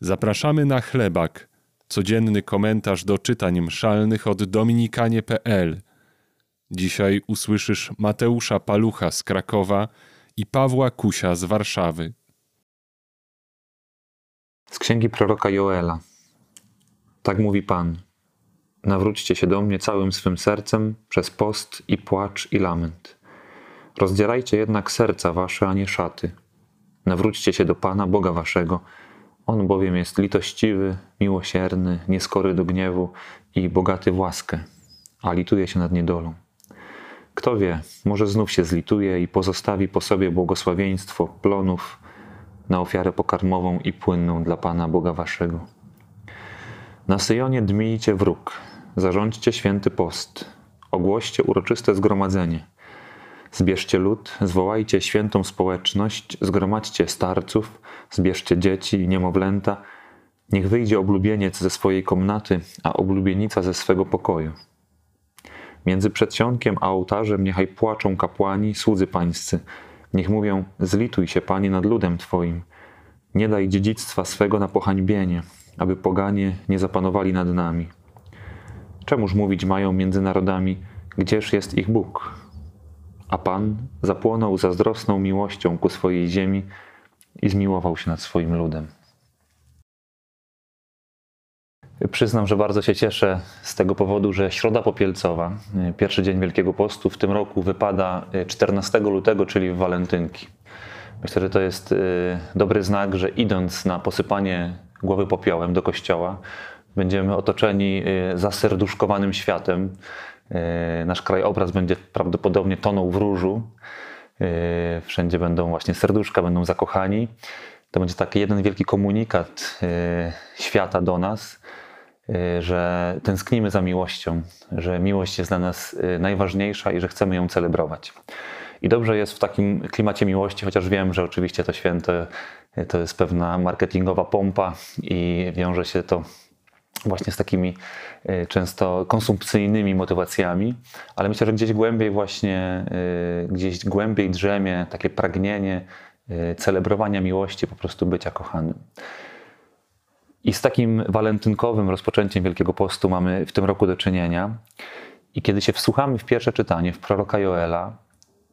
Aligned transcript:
Zapraszamy 0.00 0.64
na 0.64 0.80
chlebak, 0.80 1.48
codzienny 1.88 2.42
komentarz 2.42 3.04
do 3.04 3.18
czytań 3.18 3.60
mszalnych 3.60 4.26
od 4.26 4.44
dominikanie.pl. 4.44 5.80
Dzisiaj 6.70 7.20
usłyszysz 7.26 7.90
Mateusza 7.98 8.60
Palucha 8.60 9.10
z 9.10 9.22
Krakowa 9.22 9.88
i 10.36 10.46
Pawła 10.46 10.90
Kusia 10.90 11.34
z 11.34 11.44
Warszawy. 11.44 12.12
Z 14.70 14.78
księgi 14.78 15.10
proroka 15.10 15.50
Joela. 15.50 15.98
Tak 17.22 17.38
mówi 17.38 17.62
Pan. 17.62 17.96
Nawróćcie 18.84 19.34
się 19.36 19.46
do 19.46 19.62
mnie 19.62 19.78
całym 19.78 20.12
swym 20.12 20.38
sercem 20.38 20.94
przez 21.08 21.30
post 21.30 21.82
i 21.88 21.98
płacz 21.98 22.52
i 22.52 22.58
lament. 22.58 23.18
Rozdzierajcie 23.98 24.56
jednak 24.56 24.90
serca 24.90 25.32
wasze, 25.32 25.68
a 25.68 25.74
nie 25.74 25.88
szaty. 25.88 26.30
Nawróćcie 27.06 27.52
się 27.52 27.64
do 27.64 27.74
Pana, 27.74 28.06
Boga 28.06 28.32
waszego. 28.32 28.80
On 29.48 29.66
bowiem 29.66 29.96
jest 29.96 30.18
litościwy, 30.18 30.96
miłosierny, 31.20 31.98
nieskory 32.08 32.54
do 32.54 32.64
gniewu 32.64 33.12
i 33.54 33.68
bogaty 33.68 34.12
w 34.12 34.18
łaskę, 34.18 34.58
a 35.22 35.32
lituje 35.32 35.66
się 35.66 35.78
nad 35.78 35.92
niedolą. 35.92 36.34
Kto 37.34 37.56
wie, 37.56 37.80
może 38.04 38.26
znów 38.26 38.50
się 38.50 38.64
zlituje 38.64 39.22
i 39.22 39.28
pozostawi 39.28 39.88
po 39.88 40.00
sobie 40.00 40.30
błogosławieństwo 40.30 41.28
plonów 41.42 41.98
na 42.68 42.80
ofiarę 42.80 43.12
pokarmową 43.12 43.78
i 43.78 43.92
płynną 43.92 44.44
dla 44.44 44.56
Pana 44.56 44.88
Boga 44.88 45.12
waszego. 45.12 45.60
Na 47.08 47.18
Syjonie 47.18 47.62
dmijcie 47.62 48.14
wróg, 48.14 48.52
zarządźcie 48.96 49.52
święty 49.52 49.90
post, 49.90 50.44
ogłoście 50.90 51.42
uroczyste 51.42 51.94
zgromadzenie. 51.94 52.66
Zbierzcie 53.52 53.98
lud, 53.98 54.38
zwołajcie 54.40 55.00
świętą 55.00 55.44
społeczność, 55.44 56.38
zgromadźcie 56.40 57.08
starców, 57.08 57.80
zbierzcie 58.10 58.58
dzieci 58.58 59.00
i 59.00 59.08
niemowlęta. 59.08 59.82
Niech 60.52 60.68
wyjdzie 60.68 60.98
oblubieniec 60.98 61.58
ze 61.58 61.70
swojej 61.70 62.02
komnaty, 62.02 62.60
a 62.82 62.92
oblubienica 62.92 63.62
ze 63.62 63.74
swego 63.74 64.04
pokoju. 64.06 64.52
Między 65.86 66.10
przedsionkiem 66.10 66.76
a 66.80 66.90
ołtarzem 66.90 67.44
niechaj 67.44 67.66
płaczą 67.66 68.16
kapłani, 68.16 68.74
słudzy 68.74 69.06
pańscy. 69.06 69.60
Niech 70.14 70.28
mówią, 70.28 70.64
zlituj 70.80 71.26
się, 71.26 71.40
Panie, 71.40 71.70
nad 71.70 71.84
ludem 71.86 72.18
Twoim. 72.18 72.62
Nie 73.34 73.48
daj 73.48 73.68
dziedzictwa 73.68 74.24
swego 74.24 74.58
na 74.58 74.68
pohańbienie, 74.68 75.42
aby 75.78 75.96
poganie 75.96 76.56
nie 76.68 76.78
zapanowali 76.78 77.32
nad 77.32 77.48
nami. 77.48 77.88
Czemuż 79.04 79.34
mówić 79.34 79.64
mają 79.64 79.92
między 79.92 80.20
narodami, 80.20 80.76
gdzież 81.18 81.52
jest 81.52 81.78
ich 81.78 81.90
Bóg? 81.90 82.34
A 83.28 83.38
Pan 83.38 83.76
zapłonął 84.02 84.58
zazdrosną 84.58 85.18
miłością 85.18 85.78
ku 85.78 85.88
swojej 85.88 86.28
ziemi 86.28 86.62
i 87.42 87.48
zmiłował 87.48 87.96
się 87.96 88.10
nad 88.10 88.20
swoim 88.20 88.54
ludem. 88.54 88.86
Przyznam, 92.10 92.46
że 92.46 92.56
bardzo 92.56 92.82
się 92.82 92.94
cieszę 92.94 93.40
z 93.62 93.74
tego 93.74 93.94
powodu, 93.94 94.32
że 94.32 94.50
Środa 94.52 94.82
Popielcowa, 94.82 95.52
pierwszy 95.96 96.22
dzień 96.22 96.40
Wielkiego 96.40 96.74
Postu, 96.74 97.10
w 97.10 97.18
tym 97.18 97.32
roku 97.32 97.62
wypada 97.62 98.26
14 98.46 99.00
lutego, 99.00 99.46
czyli 99.46 99.70
w 99.70 99.76
walentynki. 99.76 100.46
Myślę, 101.22 101.42
że 101.42 101.50
to 101.50 101.60
jest 101.60 101.94
dobry 102.54 102.82
znak, 102.82 103.14
że 103.14 103.28
idąc 103.28 103.84
na 103.84 103.98
posypanie 103.98 104.76
głowy 105.02 105.26
popiołem 105.26 105.72
do 105.72 105.82
kościoła, 105.82 106.38
będziemy 106.96 107.36
otoczeni 107.36 108.02
zaserduszkowanym 108.34 109.32
światem. 109.32 109.96
Nasz 111.06 111.22
krajobraz 111.22 111.70
będzie 111.70 111.96
prawdopodobnie 111.96 112.76
tonął 112.76 113.10
w 113.10 113.16
różu. 113.16 113.62
Wszędzie 115.02 115.38
będą 115.38 115.68
właśnie 115.68 115.94
serduszka, 115.94 116.42
będą 116.42 116.64
zakochani. 116.64 117.28
To 117.90 118.00
będzie 118.00 118.14
taki 118.14 118.40
jeden 118.40 118.62
wielki 118.62 118.84
komunikat 118.84 119.80
świata 120.54 121.00
do 121.02 121.18
nas, 121.18 121.60
że 122.60 123.14
tęsknimy 123.22 123.70
za 123.70 123.80
miłością, 123.80 124.42
że 124.72 124.98
miłość 124.98 125.38
jest 125.38 125.50
dla 125.50 125.58
nas 125.58 125.96
najważniejsza 126.18 126.92
i 126.92 127.00
że 127.00 127.08
chcemy 127.08 127.36
ją 127.36 127.48
celebrować. 127.48 128.12
I 128.82 128.88
dobrze 128.88 129.16
jest 129.16 129.32
w 129.32 129.38
takim 129.38 129.80
klimacie 129.80 130.26
miłości, 130.26 130.64
chociaż 130.64 130.88
wiem, 130.88 131.14
że 131.14 131.24
oczywiście 131.24 131.64
to 131.64 131.72
święto 131.72 132.12
to 132.88 132.98
jest 132.98 133.18
pewna 133.18 133.58
marketingowa 133.58 134.24
pompa 134.24 134.72
i 135.02 135.52
wiąże 135.54 135.84
się 135.84 136.02
to 136.02 136.22
właśnie 137.04 137.32
z 137.32 137.36
takimi 137.36 137.76
często 138.48 139.06
konsumpcyjnymi 139.08 139.94
motywacjami, 139.94 140.74
ale 141.16 141.28
myślę, 141.28 141.46
że 141.46 141.52
gdzieś 141.52 141.72
głębiej 141.72 142.10
właśnie, 142.10 142.84
gdzieś 143.48 143.84
głębiej 143.84 144.30
drzemie 144.30 144.86
takie 144.90 145.10
pragnienie 145.10 145.84
celebrowania 146.56 147.20
miłości, 147.20 147.66
po 147.66 147.76
prostu 147.76 148.06
bycia 148.06 148.30
kochanym. 148.30 148.74
I 150.44 150.52
z 150.52 150.60
takim 150.60 151.04
walentynkowym 151.08 151.90
rozpoczęciem 151.90 152.44
Wielkiego 152.44 152.74
Postu 152.74 153.08
mamy 153.08 153.46
w 153.46 153.52
tym 153.52 153.64
roku 153.64 153.86
do 153.86 153.96
czynienia. 153.96 154.50
I 155.34 155.42
kiedy 155.42 155.60
się 155.60 155.72
wsłuchamy 155.72 156.18
w 156.18 156.24
pierwsze 156.24 156.52
czytanie, 156.52 156.92
w 156.92 156.98
proroka 156.98 157.38
Joela, 157.38 157.92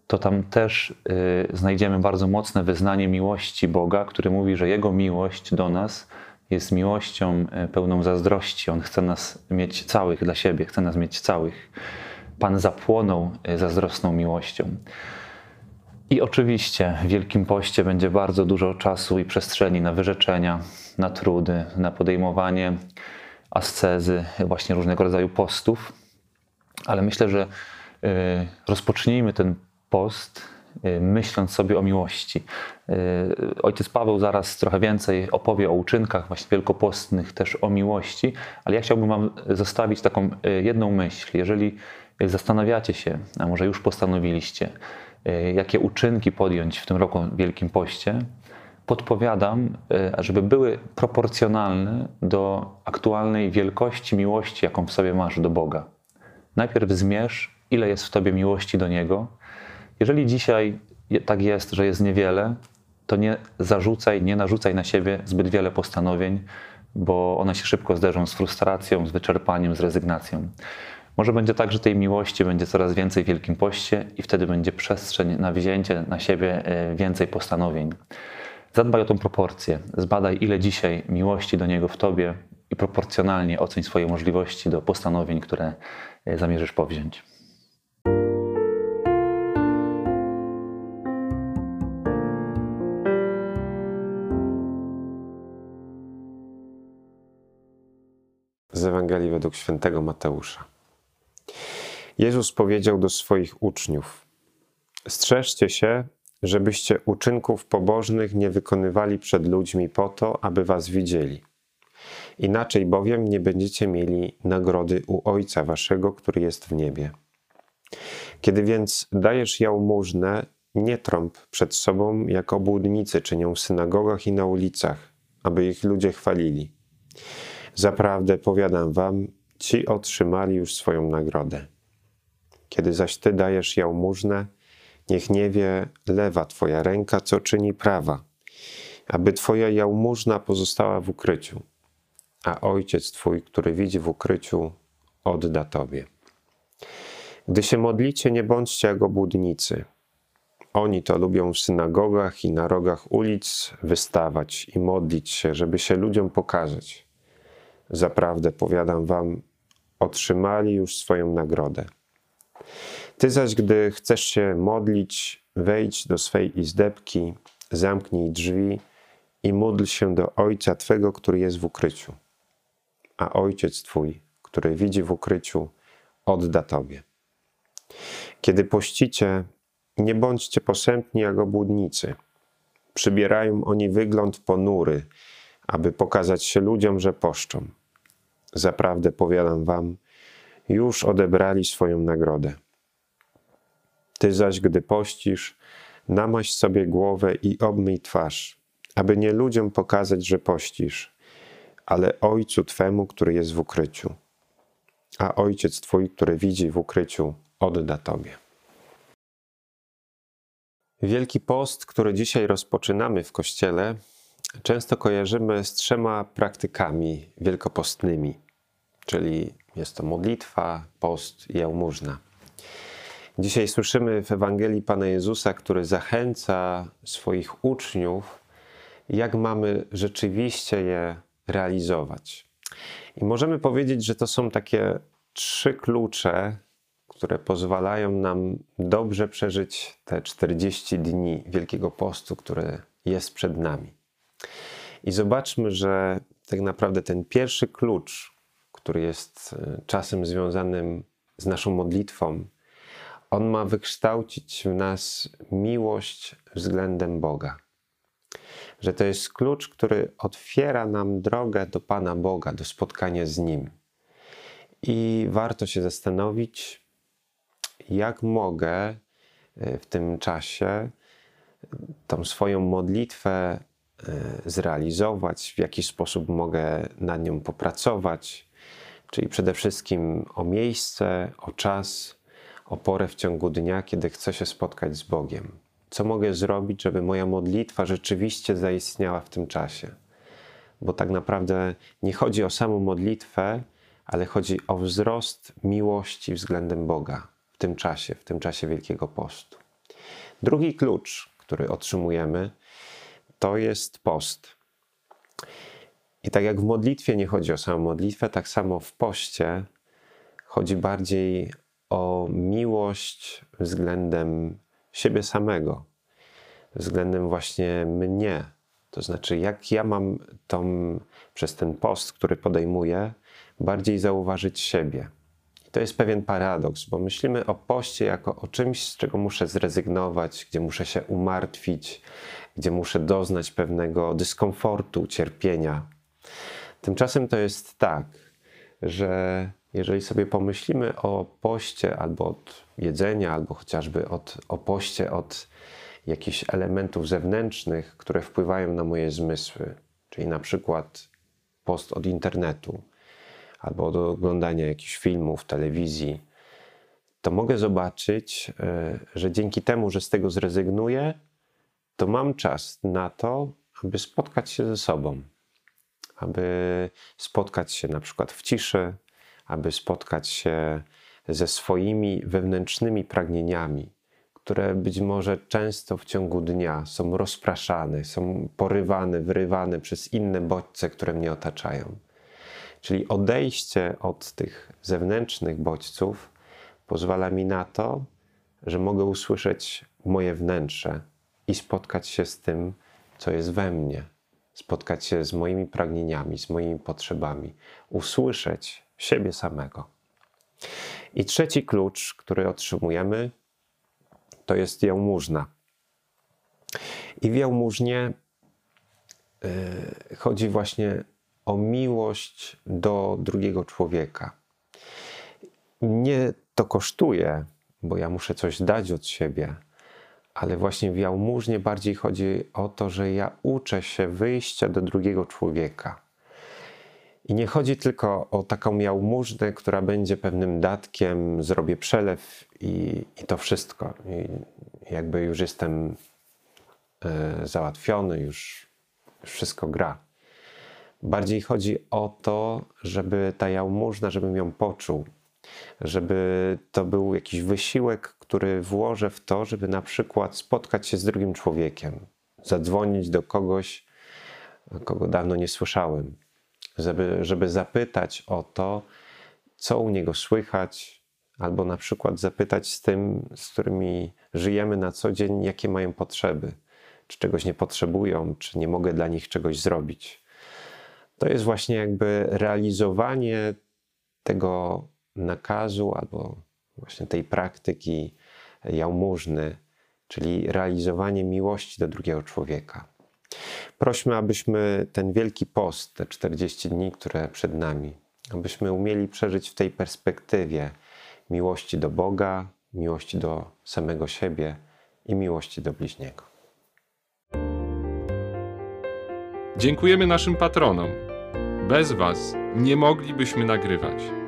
to 0.08 0.18
tam 0.18 0.44
też 0.44 0.94
y, 1.10 1.48
znajdziemy 1.54 2.00
bardzo 2.00 2.28
mocne 2.28 2.64
wyznanie 2.64 3.08
miłości 3.08 3.68
Boga, 3.68 4.06
który 4.06 4.30
mówi, 4.30 4.56
że 4.56 4.68
Jego 4.68 4.92
miłość 4.92 5.56
do 5.56 5.70
nas 5.70 6.08
jest 6.50 6.72
miłością 6.72 7.46
pełną 7.72 8.04
zazdrości. 8.04 8.72
On 8.72 8.82
chce 8.82 9.02
nas 9.02 9.46
mieć 9.50 9.84
całych 9.84 10.24
dla 10.24 10.36
siebie, 10.36 10.66
chce 10.66 10.82
nas 10.82 10.96
mieć 10.96 11.20
całych. 11.20 11.72
Pan 12.40 12.60
zapłonął 12.60 13.32
zazdrosną 13.56 14.14
miłością. 14.14 14.76
I 16.10 16.22
oczywiście 16.22 16.98
w 17.04 17.08
Wielkim 17.08 17.46
Poście 17.46 17.84
będzie 17.84 18.10
bardzo 18.10 18.46
dużo 18.46 18.76
czasu 18.76 19.20
i 19.20 19.26
przestrzeni 19.26 19.82
na 19.82 19.94
wyrzeczenia, 19.94 20.60
na 20.98 21.10
trudy, 21.10 21.66
na 21.78 21.92
podejmowanie 21.92 22.74
ascezy, 23.52 24.26
właśnie 24.40 24.76
różnego 24.76 25.04
rodzaju 25.04 25.30
postów. 25.30 25.94
Ale 26.86 27.02
myślę, 27.02 27.30
że 27.30 27.48
rozpocznijmy 28.68 29.34
ten 29.34 29.56
post 29.90 30.55
myśląc 31.02 31.52
sobie 31.52 31.80
o 31.80 31.82
miłości. 31.82 32.44
Ojciec 33.64 33.90
Paweł 33.90 34.20
zaraz 34.20 34.58
trochę 34.58 34.80
więcej 34.80 35.32
opowie 35.32 35.70
o 35.70 35.74
uczynkach 35.74 36.28
właśnie 36.28 36.48
wielkopostnych, 36.52 37.34
też 37.34 37.58
o 37.62 37.70
miłości, 37.70 38.34
ale 38.66 38.76
ja 38.76 38.82
chciałbym 38.82 39.10
Wam 39.10 39.30
zostawić 39.50 40.02
taką 40.02 40.30
jedną 40.64 40.92
myśl. 40.92 41.38
Jeżeli 41.38 41.76
zastanawiacie 42.22 42.94
się, 42.94 43.18
a 43.40 43.48
może 43.48 43.66
już 43.66 43.80
postanowiliście, 43.80 44.70
jakie 45.54 45.80
uczynki 45.80 46.32
podjąć 46.32 46.80
w 46.80 46.86
tym 46.86 46.98
roku 46.98 47.20
Wielkim 47.36 47.70
Poście, 47.70 48.20
podpowiadam, 48.86 49.78
żeby 50.18 50.42
były 50.42 50.80
proporcjonalne 50.96 52.08
do 52.22 52.72
aktualnej 52.86 53.52
wielkości 53.52 54.16
miłości, 54.16 54.66
jaką 54.66 54.86
w 54.86 54.92
sobie 54.92 55.14
masz 55.14 55.40
do 55.40 55.50
Boga. 55.50 55.86
Najpierw 56.56 56.92
zmierz, 56.92 57.56
ile 57.72 57.88
jest 57.88 58.06
w 58.06 58.10
tobie 58.10 58.34
miłości 58.34 58.78
do 58.78 58.88
Niego. 58.88 59.28
Jeżeli 60.00 60.26
dzisiaj 60.26 60.80
tak 61.26 61.42
jest, 61.42 61.72
że 61.72 61.86
jest 61.86 62.02
niewiele, 62.02 62.56
to 63.08 63.16
nie 63.16 63.38
zarzucaj, 63.60 64.24
nie 64.24 64.36
narzucaj 64.36 64.76
na 64.76 64.84
siebie 64.84 65.20
zbyt 65.26 65.48
wiele 65.48 65.72
postanowień, 65.72 66.40
bo 66.96 67.38
one 67.40 67.56
się 67.56 67.66
szybko 67.66 67.98
zderzą 67.98 68.26
z 68.26 68.34
frustracją, 68.34 69.08
z 69.08 69.12
wyczerpaniem, 69.12 69.76
z 69.76 69.80
rezygnacją. 69.80 70.48
Może 71.18 71.34
będzie 71.34 71.54
tak, 71.54 71.72
że 71.72 71.80
tej 71.80 71.96
miłości 71.96 72.46
będzie 72.46 72.66
coraz 72.66 72.94
więcej 72.94 73.24
w 73.24 73.28
Wielkim 73.28 73.56
Poście 73.56 74.06
i 74.18 74.22
wtedy 74.22 74.48
będzie 74.48 74.72
przestrzeń 74.72 75.38
na 75.40 75.52
wzięcie 75.52 76.04
na 76.08 76.20
siebie 76.20 76.64
więcej 76.96 77.28
postanowień. 77.28 77.90
Zadbaj 78.74 79.02
o 79.02 79.06
tą 79.06 79.18
proporcję. 79.18 79.80
Zbadaj, 79.98 80.38
ile 80.42 80.60
dzisiaj 80.60 81.04
miłości 81.10 81.58
do 81.58 81.66
Niego 81.66 81.88
w 81.88 81.98
Tobie 81.98 82.34
i 82.72 82.76
proporcjonalnie 82.76 83.60
oceń 83.60 83.84
swoje 83.84 84.08
możliwości 84.08 84.70
do 84.70 84.82
postanowień, 84.82 85.40
które 85.40 85.74
zamierzysz 86.36 86.72
powziąć. 86.72 87.24
Z 98.86 98.88
Ewangelii 98.88 99.30
według 99.30 99.56
świętego 99.56 100.02
Mateusza. 100.02 100.64
Jezus 102.18 102.52
powiedział 102.52 102.98
do 102.98 103.10
swoich 103.10 103.64
uczniów: 103.64 104.26
Strzeżcie 105.08 105.70
się, 105.70 106.04
żebyście 106.44 107.00
uczynków 107.06 107.66
pobożnych 107.66 108.36
nie 108.36 108.50
wykonywali 108.50 109.20
przed 109.20 109.48
ludźmi 109.48 109.90
po 109.90 110.10
to, 110.10 110.44
aby 110.44 110.64
was 110.64 110.90
widzieli. 110.90 111.42
Inaczej 112.40 112.86
bowiem 112.86 113.26
nie 113.26 113.40
będziecie 113.40 113.88
mieli 113.88 114.38
nagrody 114.44 115.02
u 115.08 115.30
Ojca 115.30 115.64
waszego, 115.64 116.14
który 116.14 116.42
jest 116.42 116.66
w 116.66 116.72
niebie. 116.72 117.12
Kiedy 118.42 118.64
więc 118.64 119.08
dajesz 119.12 119.60
jałmużnę, 119.60 120.46
nie 120.76 120.98
trąb 120.98 121.38
przed 121.52 121.76
sobą, 121.76 122.28
jak 122.28 122.54
obłudnicy 122.54 123.22
czynią 123.22 123.56
w 123.56 123.60
synagogach 123.60 124.28
i 124.28 124.32
na 124.32 124.46
ulicach, 124.46 125.14
aby 125.44 125.66
ich 125.66 125.84
ludzie 125.84 126.12
chwalili. 126.12 126.72
Zaprawdę 127.76 128.38
powiadam 128.38 128.94
wam, 128.94 129.28
ci 129.60 129.86
otrzymali 129.86 130.56
już 130.56 130.76
swoją 130.76 131.10
nagrodę. 131.10 131.66
Kiedy 132.70 132.94
zaś 132.94 133.18
ty 133.18 133.34
dajesz 133.34 133.78
jałmużnę, 133.78 134.46
niech 135.10 135.30
nie 135.30 135.50
wie 135.50 135.88
lewa 136.08 136.46
twoja 136.46 136.84
ręka, 136.84 137.22
co 137.22 137.40
czyni 137.40 137.74
prawa. 137.74 138.24
aby 139.08 139.34
Twoja 139.34 139.70
jałmużna 139.70 140.40
pozostała 140.40 141.02
w 141.02 141.10
ukryciu, 141.10 141.62
a 142.46 142.62
Ojciec 142.62 143.12
Twój, 143.12 143.42
który 143.42 143.74
widzi 143.74 144.00
w 144.00 144.08
ukryciu, 144.08 144.72
odda 145.24 145.66
Tobie. 145.66 146.06
Gdy 147.48 147.64
się 147.64 147.78
modlicie, 147.78 148.32
nie 148.32 148.44
bądźcie 148.44 148.88
jak 148.88 149.02
obłudnicy. 149.02 149.86
Oni 150.74 151.04
to 151.04 151.18
lubią 151.18 151.54
w 151.54 151.58
synagogach 151.58 152.44
i 152.44 152.52
na 152.52 152.68
rogach 152.68 153.12
ulic 153.12 153.74
wystawać 153.84 154.70
i 154.76 154.80
modlić 154.80 155.30
się, 155.30 155.56
żeby 155.56 155.80
się 155.80 155.96
ludziom 155.96 156.30
pokazać. 156.30 157.05
Zaprawdę, 157.90 158.52
powiadam 158.52 159.06
wam, 159.06 159.42
otrzymali 160.00 160.74
już 160.74 160.98
swoją 160.98 161.34
nagrodę. 161.34 161.86
Ty 163.18 163.30
zaś, 163.30 163.56
gdy 163.56 163.92
chcesz 163.92 164.24
się 164.24 164.56
modlić, 164.56 165.44
wejdź 165.56 166.08
do 166.08 166.18
swej 166.18 166.60
izdebki, 166.60 167.34
zamknij 167.72 168.32
drzwi 168.32 168.80
i 169.44 169.54
módl 169.54 169.84
się 169.84 170.16
do 170.16 170.36
Ojca 170.36 170.76
Twego, 170.76 171.14
który 171.14 171.40
jest 171.40 171.60
w 171.60 171.66
ukryciu. 171.66 172.14
A 173.18 173.34
Ojciec 173.34 173.84
Twój, 173.84 174.22
który 174.42 174.76
widzi 174.76 175.04
w 175.04 175.12
ukryciu, 175.12 175.70
odda 176.26 176.64
Tobie. 176.64 177.04
Kiedy 178.42 178.64
pościcie, 178.64 179.44
nie 179.98 180.16
bądźcie 180.16 180.62
posępni 180.62 181.22
jak 181.22 181.40
obłudnicy. 181.40 182.16
Przybierają 182.94 183.64
oni 183.64 183.90
wygląd 183.90 184.40
ponury, 184.40 185.06
aby 185.68 185.92
pokazać 185.92 186.44
się 186.44 186.60
ludziom, 186.60 187.00
że 187.00 187.14
poszczą. 187.14 187.68
Zaprawdę 188.54 189.12
powiadam 189.12 189.64
wam, 189.64 189.98
już 190.70 191.04
odebrali 191.04 191.66
swoją 191.66 192.00
nagrodę. 192.00 192.54
Ty 194.20 194.34
zaś, 194.34 194.60
gdy 194.60 194.82
pościsz, 194.82 195.58
namaś 196.10 196.54
sobie 196.54 196.88
głowę 196.88 197.36
i 197.36 197.60
obmyj 197.60 198.00
twarz, 198.00 198.60
aby 198.96 199.18
nie 199.18 199.34
ludziom 199.34 199.72
pokazać, 199.72 200.28
że 200.28 200.40
pościsz, 200.40 201.16
ale 201.86 202.20
Ojcu 202.20 202.64
Twemu, 202.64 203.08
który 203.08 203.34
jest 203.34 203.54
w 203.54 203.60
ukryciu. 203.60 204.14
A 205.20 205.36
Ojciec 205.36 205.82
Twój, 205.82 206.10
który 206.10 206.38
widzi 206.38 206.72
w 206.72 206.78
ukryciu, 206.78 207.34
odda 207.60 207.98
Tobie. 207.98 208.38
Wielki 211.02 211.40
Post, 211.40 211.86
który 211.86 212.14
dzisiaj 212.14 212.48
rozpoczynamy 212.48 213.24
w 213.24 213.32
Kościele, 213.32 213.96
często 214.64 214.98
kojarzymy 214.98 215.64
z 215.64 215.74
trzema 215.74 216.24
praktykami 216.24 217.30
wielkopostnymi, 217.42 218.40
czyli 219.06 219.54
jest 219.76 219.98
to 219.98 220.04
modlitwa, 220.04 220.86
post 221.00 221.50
i 221.50 221.58
jałmużna. 221.58 222.18
Dzisiaj 223.40 223.68
słyszymy 223.68 224.24
w 224.24 224.32
Ewangelii 224.32 224.82
Pana 224.82 225.08
Jezusa, 225.08 225.54
który 225.54 225.86
zachęca 225.86 226.88
swoich 227.04 227.66
uczniów, 227.66 228.44
jak 229.10 229.36
mamy 229.36 229.86
rzeczywiście 229.92 230.82
je 230.82 231.16
realizować. 231.48 232.48
I 233.16 233.26
możemy 233.26 233.60
powiedzieć, 233.60 234.06
że 234.06 234.16
to 234.16 234.28
są 234.28 234.52
takie 234.52 235.00
trzy 235.34 235.74
klucze, 235.74 236.58
które 237.08 237.40
pozwalają 237.40 238.12
nam 238.12 238.58
dobrze 238.80 239.28
przeżyć 239.28 240.00
te 240.06 240.22
40 240.22 241.00
dni 241.00 241.44
Wielkiego 241.48 241.92
Postu, 241.92 242.36
które 242.36 242.82
jest 243.06 243.34
przed 243.34 243.58
nami. 243.58 243.95
I 245.04 245.12
zobaczmy, 245.12 245.72
że 245.72 246.20
tak 246.46 246.62
naprawdę 246.62 247.02
ten 247.02 247.26
pierwszy 247.26 247.68
klucz, 247.68 248.36
który 248.72 249.02
jest 249.02 249.54
e, 249.54 249.82
czasem 249.88 250.26
związanym 250.26 251.04
z 251.38 251.46
naszą 251.46 251.72
modlitwą, 251.72 252.46
on 253.32 253.46
ma 253.50 253.66
wykształcić 253.66 254.64
w 254.66 254.74
nas 254.74 255.30
miłość 255.52 256.36
względem 256.56 257.22
Boga. 257.22 257.58
Że 258.80 258.94
to 258.94 259.04
jest 259.04 259.34
klucz, 259.34 259.70
który 259.70 260.12
otwiera 260.18 260.86
nam 260.86 261.22
drogę 261.22 261.66
do 261.66 261.80
Pana 261.80 262.16
Boga, 262.16 262.54
do 262.54 262.66
spotkania 262.66 263.26
z 263.26 263.38
Nim. 263.38 263.70
I 264.82 265.28
warto 265.30 265.66
się 265.66 265.82
zastanowić, 265.82 266.86
jak 267.90 268.24
mogę 268.24 268.96
e, 269.58 269.78
w 269.78 269.86
tym 269.86 270.20
czasie 270.20 270.90
tą 272.08 272.26
swoją 272.26 272.60
modlitwę 272.60 273.60
zrealizować, 274.46 275.54
w 275.56 275.60
jaki 275.60 275.84
sposób 275.84 276.30
mogę 276.30 276.90
nad 276.98 277.24
nią 277.24 277.42
popracować, 277.42 278.48
czyli 279.12 279.30
przede 279.30 279.54
wszystkim 279.54 280.26
o 280.36 280.44
miejsce, 280.44 281.32
o 281.38 281.52
czas, 281.52 282.16
o 282.66 282.78
porę 282.78 283.08
w 283.08 283.16
ciągu 283.16 283.50
dnia, 283.50 283.84
kiedy 283.84 284.10
chcę 284.10 284.34
się 284.34 284.46
spotkać 284.46 284.96
z 284.96 285.04
Bogiem. 285.04 285.52
Co 285.90 286.04
mogę 286.04 286.34
zrobić, 286.34 286.82
żeby 286.82 287.02
moja 287.02 287.26
modlitwa 287.26 287.86
rzeczywiście 287.86 288.58
zaistniała 288.58 289.20
w 289.20 289.30
tym 289.30 289.48
czasie? 289.48 289.88
Bo 290.82 290.94
tak 290.94 291.10
naprawdę 291.10 291.76
nie 292.04 292.14
chodzi 292.14 292.44
o 292.44 292.50
samą 292.50 292.80
modlitwę, 292.80 293.62
ale 294.06 294.26
chodzi 294.26 294.60
o 294.68 294.78
wzrost 294.78 295.54
miłości 295.64 296.34
względem 296.34 296.88
Boga 296.88 297.28
w 297.54 297.58
tym 297.58 297.76
czasie, 297.76 298.16
w 298.16 298.24
tym 298.24 298.40
czasie 298.40 298.68
Wielkiego 298.68 299.08
Postu. 299.08 299.58
Drugi 300.44 300.76
klucz, 300.76 301.30
który 301.38 301.70
otrzymujemy, 301.70 302.52
to 303.40 303.58
jest 303.58 304.00
post. 304.00 304.56
I 306.24 306.30
tak 306.30 306.44
jak 306.44 306.62
w 306.62 306.64
modlitwie 306.64 307.16
nie 307.16 307.28
chodzi 307.28 307.54
o 307.54 307.58
samą 307.58 307.80
modlitwę, 307.80 308.30
tak 308.30 308.48
samo 308.48 308.80
w 308.80 308.94
poście 308.94 309.64
chodzi 310.46 310.76
bardziej 310.76 311.54
o 311.90 312.28
miłość 312.30 313.46
względem 313.60 314.60
siebie 314.92 315.24
samego, 315.24 315.86
względem 316.76 317.30
właśnie 317.30 317.86
mnie. 317.86 318.46
To 318.90 319.02
znaczy, 319.02 319.38
jak 319.38 319.72
ja 319.72 319.84
mam 319.84 320.20
tą, 320.48 320.64
przez 321.34 321.56
ten 321.56 321.74
post, 321.74 322.14
który 322.14 322.36
podejmuję, 322.36 323.14
bardziej 323.60 324.00
zauważyć 324.00 324.60
siebie. 324.60 325.10
I 325.68 325.72
to 325.72 325.80
jest 325.80 325.98
pewien 325.98 326.22
paradoks, 326.22 326.86
bo 326.86 327.00
myślimy 327.00 327.46
o 327.46 327.56
poście 327.56 328.06
jako 328.06 328.36
o 328.36 328.48
czymś, 328.48 328.88
z 328.88 328.98
czego 328.98 329.18
muszę 329.18 329.48
zrezygnować, 329.48 330.48
gdzie 330.50 330.60
muszę 330.60 330.86
się 330.86 331.04
umartwić, 331.04 332.02
gdzie 332.56 332.72
muszę 332.72 333.00
doznać 333.00 333.52
pewnego 333.52 334.14
dyskomfortu, 334.14 335.08
cierpienia. 335.08 335.86
Tymczasem 336.82 337.28
to 337.28 337.38
jest 337.38 337.78
tak, 337.78 338.06
że 338.82 339.52
jeżeli 339.74 340.02
sobie 340.02 340.26
pomyślimy 340.26 340.96
o 340.96 341.26
poście 341.42 341.98
albo 341.98 342.26
od 342.26 342.66
jedzenia, 342.78 343.34
albo 343.34 343.54
chociażby 343.54 344.10
od, 344.10 344.38
o 344.48 344.58
poście 344.58 345.12
od 345.12 345.48
jakichś 346.08 346.46
elementów 346.48 347.08
zewnętrznych, 347.08 347.98
które 347.98 348.22
wpływają 348.22 348.74
na 348.74 348.84
moje 348.84 349.12
zmysły, 349.12 349.76
czyli 350.10 350.28
na 350.28 350.40
przykład 350.40 351.08
post 351.64 351.94
od 351.94 352.06
internetu, 352.06 352.82
albo 353.60 353.92
do 353.92 354.10
oglądania 354.10 354.68
jakichś 354.68 354.98
filmów, 354.98 355.44
telewizji, 355.44 356.22
to 357.22 357.32
mogę 357.32 357.58
zobaczyć, 357.58 358.52
e, 358.60 359.00
że 359.16 359.32
dzięki 359.32 359.62
temu, 359.62 359.90
że 359.90 360.02
z 360.02 360.10
tego 360.10 360.30
zrezygnuję, 360.30 361.14
to 361.96 362.08
mam 362.08 362.34
czas 362.34 362.80
na 362.84 363.10
to, 363.10 363.52
aby 363.84 364.00
spotkać 364.00 364.50
się 364.52 364.66
ze 364.66 364.78
sobą, 364.78 365.22
aby 366.16 366.90
spotkać 367.18 367.74
się 367.74 367.88
na 367.88 368.00
przykład 368.00 368.32
w 368.32 368.42
ciszy, 368.42 368.94
aby 369.46 369.72
spotkać 369.72 370.28
się 370.28 370.84
ze 371.28 371.48
swoimi 371.48 372.22
wewnętrznymi 372.26 373.04
pragnieniami, 373.04 373.90
które 374.34 374.76
być 374.76 375.00
może 375.00 375.38
często 375.38 375.98
w 375.98 376.06
ciągu 376.06 376.42
dnia 376.42 376.86
są 376.86 377.18
rozpraszane, 377.18 378.04
są 378.04 378.50
porywane, 378.58 379.22
wyrywane 379.22 379.80
przez 379.80 380.14
inne 380.14 380.42
bodźce, 380.42 380.90
które 380.90 381.14
mnie 381.14 381.32
otaczają. 381.32 381.96
Czyli 382.82 383.08
odejście 383.08 383.96
od 384.00 384.32
tych 384.32 384.72
zewnętrznych 384.82 385.60
bodźców 385.60 386.30
pozwala 386.88 387.30
mi 387.30 387.46
na 387.46 387.66
to, 387.66 388.06
że 388.64 388.80
mogę 388.80 389.04
usłyszeć 389.04 389.86
moje 390.06 390.36
wnętrze 390.36 391.02
i 391.48 391.56
spotkać 391.56 392.08
się 392.08 392.26
z 392.26 392.40
tym, 392.40 392.74
co 393.18 393.32
jest 393.32 393.52
we 393.52 393.72
mnie, 393.72 394.04
spotkać 394.54 395.06
się 395.06 395.26
z 395.26 395.34
moimi 395.34 395.66
pragnieniami, 395.66 396.38
z 396.38 396.50
moimi 396.50 396.80
potrzebami, 396.80 397.54
usłyszeć 397.90 398.84
siebie 398.98 399.34
samego. 399.34 399.88
I 401.14 401.26
trzeci 401.26 401.66
klucz, 401.66 402.14
który 402.14 402.48
otrzymujemy, 402.48 403.32
to 404.46 404.56
jest 404.56 404.84
jałmużna. 404.84 405.46
I 407.22 407.32
w 407.32 407.36
jałmużnie 407.36 408.14
yy, 409.44 410.16
chodzi 410.16 410.50
właśnie 410.50 411.04
o 411.46 411.58
miłość 411.58 412.58
do 412.66 413.18
drugiego 413.20 413.66
człowieka. 413.66 414.32
Nie 415.82 416.34
to 416.56 416.66
kosztuje, 416.66 417.46
bo 417.84 417.98
ja 417.98 418.10
muszę 418.10 418.36
coś 418.36 418.62
dać 418.62 418.92
od 418.92 419.08
siebie, 419.08 419.56
ale 420.36 420.58
właśnie 420.58 420.92
w 420.92 420.98
jałmużnie 420.98 421.60
bardziej 421.60 421.96
chodzi 421.96 422.44
o 422.54 422.70
to, 422.70 422.90
że 422.90 423.12
ja 423.12 423.32
uczę 423.44 423.82
się 423.82 424.08
wyjścia 424.08 424.70
do 424.70 424.82
drugiego 424.82 425.26
człowieka. 425.26 426.02
I 427.26 427.34
nie 427.34 427.48
chodzi 427.48 427.78
tylko 427.78 428.28
o 428.32 428.44
taką 428.44 428.78
jałmużnę, 428.78 429.54
która 429.54 429.82
będzie 429.82 430.18
pewnym 430.18 430.62
datkiem, 430.62 431.44
zrobię 431.44 431.78
przelew 431.78 432.46
i, 432.60 433.06
i 433.22 433.24
to 433.26 433.38
wszystko. 433.38 433.94
I 434.06 434.28
jakby 434.94 435.22
już 435.22 435.40
jestem 435.40 435.96
e, 437.06 437.48
załatwiony, 437.48 438.20
już 438.20 438.68
wszystko 439.24 439.68
gra. 439.68 439.98
Bardziej 441.04 441.42
chodzi 441.42 441.78
o 441.92 442.18
to, 442.22 442.66
żeby 442.84 443.34
ta 443.38 443.50
jałmużna, 443.50 444.10
żebym 444.10 444.36
ją 444.36 444.52
poczuł, 444.52 445.06
żeby 445.82 446.58
to 446.72 446.86
był 446.86 447.16
jakiś 447.16 447.42
wysiłek, 447.42 448.15
który 448.28 448.62
włożę 448.62 449.10
w 449.10 449.26
to, 449.26 449.46
żeby 449.46 449.68
na 449.68 449.82
przykład 449.82 450.36
spotkać 450.36 450.88
się 450.88 450.98
z 450.98 451.04
drugim 451.04 451.34
człowiekiem, 451.34 452.06
zadzwonić 452.44 453.10
do 453.10 453.24
kogoś, 453.24 453.86
kogo 454.86 455.08
dawno 455.08 455.36
nie 455.36 455.48
słyszałem, 455.48 456.16
żeby, 456.78 457.18
żeby 457.22 457.50
zapytać 457.50 458.24
o 458.28 458.44
to, 458.44 458.82
co 459.56 459.80
u 459.80 459.90
niego 459.90 460.14
słychać, 460.14 461.02
albo 461.40 461.66
na 461.66 461.78
przykład 461.78 462.20
zapytać 462.20 462.68
z 462.68 462.82
tym, 462.82 463.30
z 463.36 463.50
którymi 463.50 464.14
żyjemy 464.34 464.78
na 464.78 464.92
co 464.92 465.12
dzień, 465.12 465.44
jakie 465.44 465.70
mają 465.70 465.94
potrzeby, 465.94 466.52
czy 467.08 467.20
czegoś 467.20 467.46
nie 467.46 467.54
potrzebują, 467.54 468.36
czy 468.40 468.60
nie 468.60 468.68
mogę 468.68 468.94
dla 468.94 469.08
nich 469.08 469.30
czegoś 469.30 469.60
zrobić. 469.60 470.24
To 471.18 471.30
jest 471.30 471.44
właśnie 471.44 471.76
jakby 471.76 472.26
realizowanie 472.30 473.54
tego 474.24 474.84
nakazu 475.16 475.94
albo 475.96 476.45
właśnie 476.78 477.08
tej 477.08 477.24
praktyki 477.24 478.16
jałmużny, 478.64 479.58
czyli 480.08 480.48
realizowanie 480.48 481.24
miłości 481.24 481.80
do 481.80 481.88
drugiego 481.88 482.24
człowieka. 482.24 482.88
Prośmy, 483.78 484.16
abyśmy 484.16 484.88
ten 484.94 485.14
wielki 485.14 485.46
post, 485.46 485.96
te 485.96 486.06
40 486.06 486.70
dni, 486.70 486.92
które 486.92 487.28
przed 487.28 487.54
nami, 487.54 487.94
abyśmy 488.32 488.74
umieli 488.74 489.08
przeżyć 489.08 489.50
w 489.50 489.56
tej 489.56 489.70
perspektywie 489.70 490.72
miłości 491.30 491.78
do 491.78 491.90
Boga, 491.90 492.48
miłości 492.74 493.18
do 493.18 493.52
samego 493.64 494.08
siebie 494.08 494.56
i 495.06 495.16
miłości 495.16 495.62
do 495.62 495.74
bliźniego. 495.74 496.24
Dziękujemy 499.58 500.08
naszym 500.08 500.36
patronom. 500.36 500.90
Bez 501.68 501.92
Was 501.92 502.34
nie 502.56 502.76
moglibyśmy 502.76 503.46
nagrywać. 503.46 504.25